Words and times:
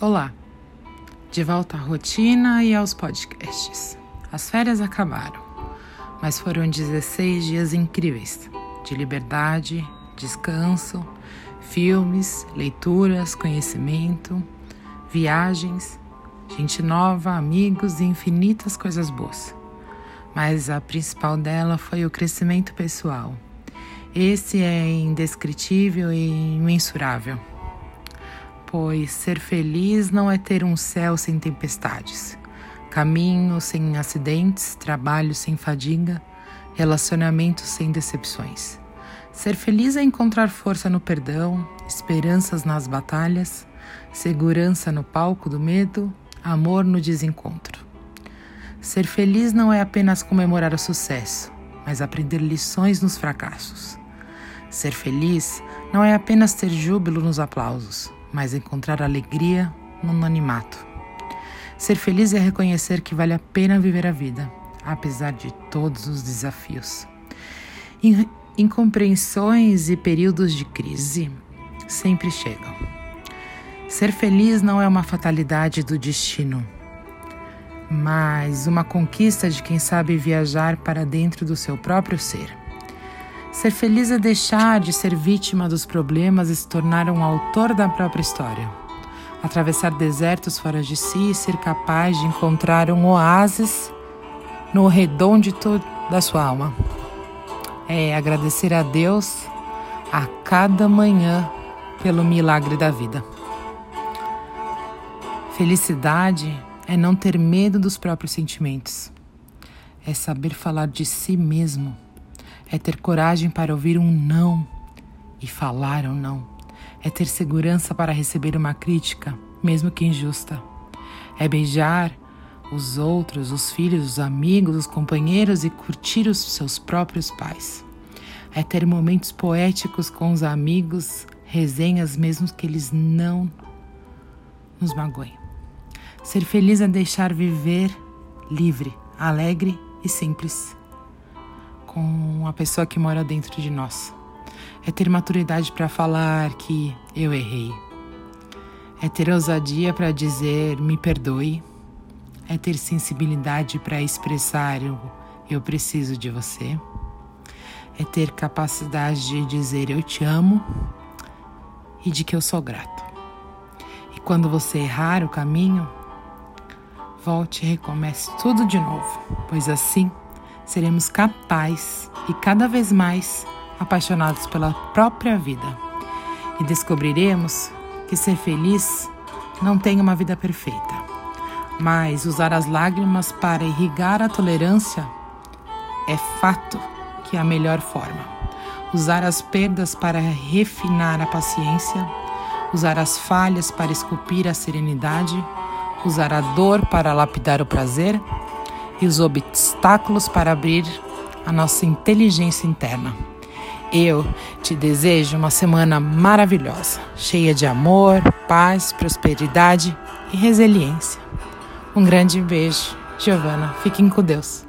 Olá, 0.00 0.32
de 1.32 1.42
volta 1.42 1.76
à 1.76 1.80
rotina 1.80 2.62
e 2.62 2.72
aos 2.72 2.94
podcasts. 2.94 3.98
As 4.30 4.48
férias 4.48 4.80
acabaram, 4.80 5.42
mas 6.22 6.38
foram 6.38 6.70
16 6.70 7.44
dias 7.44 7.74
incríveis 7.74 8.48
de 8.84 8.94
liberdade, 8.94 9.84
descanso, 10.16 11.04
filmes, 11.60 12.46
leituras, 12.54 13.34
conhecimento, 13.34 14.40
viagens, 15.12 15.98
gente 16.56 16.80
nova, 16.80 17.32
amigos 17.32 17.98
e 17.98 18.04
infinitas 18.04 18.76
coisas 18.76 19.10
boas. 19.10 19.52
Mas 20.32 20.70
a 20.70 20.80
principal 20.80 21.36
dela 21.36 21.76
foi 21.76 22.06
o 22.06 22.10
crescimento 22.10 22.72
pessoal. 22.72 23.34
Esse 24.14 24.62
é 24.62 24.88
indescritível 24.88 26.12
e 26.12 26.54
imensurável 26.54 27.36
pois 28.70 29.10
ser 29.10 29.40
feliz 29.40 30.10
não 30.10 30.30
é 30.30 30.36
ter 30.36 30.62
um 30.62 30.76
céu 30.76 31.16
sem 31.16 31.38
tempestades, 31.38 32.38
caminho 32.90 33.60
sem 33.60 33.96
acidentes, 33.96 34.74
trabalho 34.74 35.34
sem 35.34 35.56
fadiga, 35.56 36.20
relacionamentos 36.74 37.64
sem 37.64 37.90
decepções. 37.90 38.78
Ser 39.32 39.56
feliz 39.56 39.96
é 39.96 40.02
encontrar 40.02 40.50
força 40.50 40.90
no 40.90 41.00
perdão, 41.00 41.66
esperanças 41.88 42.64
nas 42.64 42.86
batalhas, 42.86 43.66
segurança 44.12 44.92
no 44.92 45.02
palco 45.02 45.48
do 45.48 45.58
medo, 45.58 46.12
amor 46.44 46.84
no 46.84 47.00
desencontro. 47.00 47.86
Ser 48.82 49.06
feliz 49.06 49.52
não 49.54 49.72
é 49.72 49.80
apenas 49.80 50.22
comemorar 50.22 50.74
o 50.74 50.78
sucesso, 50.78 51.50
mas 51.86 52.02
aprender 52.02 52.38
lições 52.38 53.00
nos 53.00 53.16
fracassos. 53.16 53.98
Ser 54.68 54.92
feliz 54.92 55.62
não 55.90 56.04
é 56.04 56.14
apenas 56.14 56.52
ter 56.52 56.68
júbilo 56.68 57.22
nos 57.22 57.40
aplausos, 57.40 58.12
mas 58.32 58.54
encontrar 58.54 59.02
alegria 59.02 59.72
no 60.02 60.10
anonimato. 60.10 60.86
Ser 61.76 61.96
feliz 61.96 62.34
é 62.34 62.38
reconhecer 62.38 63.00
que 63.00 63.14
vale 63.14 63.32
a 63.32 63.38
pena 63.38 63.78
viver 63.78 64.06
a 64.06 64.12
vida, 64.12 64.50
apesar 64.84 65.32
de 65.32 65.52
todos 65.70 66.06
os 66.06 66.22
desafios. 66.22 67.06
Incompreensões 68.56 69.88
e 69.88 69.96
períodos 69.96 70.52
de 70.52 70.64
crise 70.64 71.30
sempre 71.86 72.30
chegam. 72.30 72.74
Ser 73.88 74.12
feliz 74.12 74.60
não 74.60 74.82
é 74.82 74.88
uma 74.88 75.02
fatalidade 75.02 75.82
do 75.82 75.98
destino, 75.98 76.66
mas 77.90 78.66
uma 78.66 78.84
conquista 78.84 79.48
de 79.48 79.62
quem 79.62 79.78
sabe 79.78 80.16
viajar 80.16 80.76
para 80.76 81.06
dentro 81.06 81.46
do 81.46 81.56
seu 81.56 81.76
próprio 81.78 82.18
ser. 82.18 82.67
Ser 83.60 83.72
feliz 83.72 84.12
é 84.12 84.18
deixar 84.20 84.78
de 84.78 84.92
ser 84.92 85.16
vítima 85.16 85.68
dos 85.68 85.84
problemas 85.84 86.48
e 86.48 86.54
se 86.54 86.68
tornar 86.68 87.10
um 87.10 87.24
autor 87.24 87.74
da 87.74 87.88
própria 87.88 88.22
história. 88.22 88.70
Atravessar 89.42 89.90
desertos 89.90 90.60
fora 90.60 90.80
de 90.80 90.94
si 90.94 91.32
e 91.32 91.34
ser 91.34 91.56
capaz 91.56 92.16
de 92.16 92.24
encontrar 92.24 92.88
um 92.88 93.04
oásis 93.04 93.92
no 94.72 94.86
redondo 94.86 95.50
da 96.08 96.20
sua 96.20 96.44
alma. 96.44 96.72
É 97.88 98.14
agradecer 98.14 98.72
a 98.72 98.84
Deus 98.84 99.48
a 100.12 100.24
cada 100.44 100.88
manhã 100.88 101.50
pelo 102.00 102.22
milagre 102.22 102.76
da 102.76 102.92
vida. 102.92 103.24
Felicidade 105.56 106.56
é 106.86 106.96
não 106.96 107.12
ter 107.12 107.36
medo 107.36 107.80
dos 107.80 107.98
próprios 107.98 108.30
sentimentos. 108.30 109.10
É 110.06 110.14
saber 110.14 110.54
falar 110.54 110.86
de 110.86 111.04
si 111.04 111.36
mesmo 111.36 111.96
é 112.70 112.78
ter 112.78 112.98
coragem 112.98 113.48
para 113.48 113.72
ouvir 113.72 113.98
um 113.98 114.10
não 114.10 114.66
e 115.40 115.46
falar 115.46 116.04
um 116.04 116.14
não. 116.14 116.46
É 117.02 117.08
ter 117.08 117.26
segurança 117.26 117.94
para 117.94 118.12
receber 118.12 118.56
uma 118.56 118.74
crítica, 118.74 119.36
mesmo 119.62 119.90
que 119.90 120.04
injusta. 120.04 120.62
É 121.38 121.48
beijar 121.48 122.12
os 122.70 122.98
outros, 122.98 123.50
os 123.52 123.72
filhos, 123.72 124.04
os 124.04 124.18
amigos, 124.18 124.76
os 124.76 124.86
companheiros 124.86 125.64
e 125.64 125.70
curtir 125.70 126.28
os 126.28 126.38
seus 126.38 126.78
próprios 126.78 127.30
pais. 127.30 127.84
É 128.52 128.62
ter 128.62 128.84
momentos 128.84 129.32
poéticos 129.32 130.10
com 130.10 130.32
os 130.32 130.42
amigos, 130.42 131.26
resenhas 131.46 132.16
mesmo 132.16 132.52
que 132.52 132.66
eles 132.66 132.90
não 132.92 133.50
nos 134.80 134.94
magoem. 134.94 135.32
Ser 136.22 136.44
feliz 136.44 136.80
é 136.80 136.88
deixar 136.88 137.32
viver 137.32 137.90
livre, 138.50 138.92
alegre 139.18 139.78
e 140.04 140.08
simples 140.08 140.77
com 141.98 142.46
a 142.46 142.52
pessoa 142.52 142.86
que 142.86 142.98
mora 142.98 143.24
dentro 143.24 143.60
de 143.60 143.70
nós. 143.70 144.14
É 144.86 144.92
ter 144.92 145.08
maturidade 145.08 145.72
para 145.72 145.88
falar 145.88 146.54
que 146.54 146.96
eu 147.14 147.34
errei. 147.34 147.72
É 149.02 149.08
ter 149.08 149.28
ousadia 149.28 149.92
para 149.92 150.12
dizer 150.12 150.80
me 150.80 150.96
perdoe. 150.96 151.62
É 152.48 152.56
ter 152.56 152.74
sensibilidade 152.74 153.78
para 153.78 154.00
expressar 154.00 154.80
eu, 154.82 154.98
eu 155.50 155.60
preciso 155.60 156.16
de 156.16 156.30
você. 156.30 156.78
É 157.98 158.04
ter 158.04 158.30
capacidade 158.30 159.26
de 159.26 159.44
dizer 159.44 159.90
eu 159.90 160.02
te 160.02 160.24
amo 160.24 160.64
e 162.06 162.10
de 162.10 162.22
que 162.22 162.34
eu 162.34 162.40
sou 162.40 162.62
grato. 162.62 163.04
E 164.16 164.20
quando 164.20 164.48
você 164.48 164.78
errar 164.78 165.24
o 165.24 165.28
caminho, 165.28 165.86
volte 167.24 167.66
e 167.66 167.70
recomece 167.70 168.30
tudo 168.40 168.66
de 168.66 168.78
novo, 168.78 169.20
pois 169.48 169.68
assim 169.68 170.10
seremos 170.68 171.08
capazes 171.08 172.10
e 172.28 172.34
cada 172.34 172.68
vez 172.68 172.92
mais 172.92 173.46
apaixonados 173.80 174.46
pela 174.46 174.72
própria 174.92 175.38
vida. 175.38 175.66
E 176.60 176.64
descobriremos 176.64 177.70
que 178.06 178.16
ser 178.16 178.36
feliz 178.36 179.08
não 179.62 179.78
tem 179.78 180.00
uma 180.00 180.14
vida 180.14 180.36
perfeita, 180.36 180.94
mas 181.80 182.26
usar 182.26 182.52
as 182.52 182.66
lágrimas 182.66 183.32
para 183.32 183.64
irrigar 183.64 184.20
a 184.20 184.28
tolerância 184.28 185.06
é 186.06 186.16
fato 186.40 186.78
que 187.24 187.36
é 187.36 187.40
a 187.40 187.44
melhor 187.44 187.80
forma. 187.80 188.38
Usar 188.92 189.24
as 189.24 189.40
perdas 189.40 189.94
para 189.94 190.18
refinar 190.18 191.20
a 191.20 191.26
paciência, 191.26 192.06
usar 192.72 192.98
as 192.98 193.18
falhas 193.18 193.70
para 193.70 193.92
esculpir 193.92 194.46
a 194.46 194.54
serenidade, 194.54 195.42
usar 196.04 196.32
a 196.32 196.40
dor 196.40 196.84
para 196.86 197.12
lapidar 197.12 197.60
o 197.60 197.66
prazer 197.66 198.20
e 199.00 199.06
os 199.06 199.20
obstáculos 199.20 200.28
para 200.28 200.52
abrir 200.52 200.84
a 201.46 201.52
nossa 201.52 201.86
inteligência 201.86 202.66
interna. 202.66 203.14
Eu 203.92 204.26
te 204.62 204.74
desejo 204.74 205.36
uma 205.36 205.50
semana 205.50 205.98
maravilhosa, 205.98 207.00
cheia 207.16 207.54
de 207.54 207.66
amor, 207.66 208.20
paz, 208.46 208.92
prosperidade 208.92 209.96
e 210.32 210.36
resiliência. 210.36 211.20
Um 211.96 212.04
grande 212.04 212.40
beijo, 212.40 212.94
Giovana. 213.18 213.74
Fiquem 213.82 214.08
com 214.10 214.22
Deus. 214.22 214.67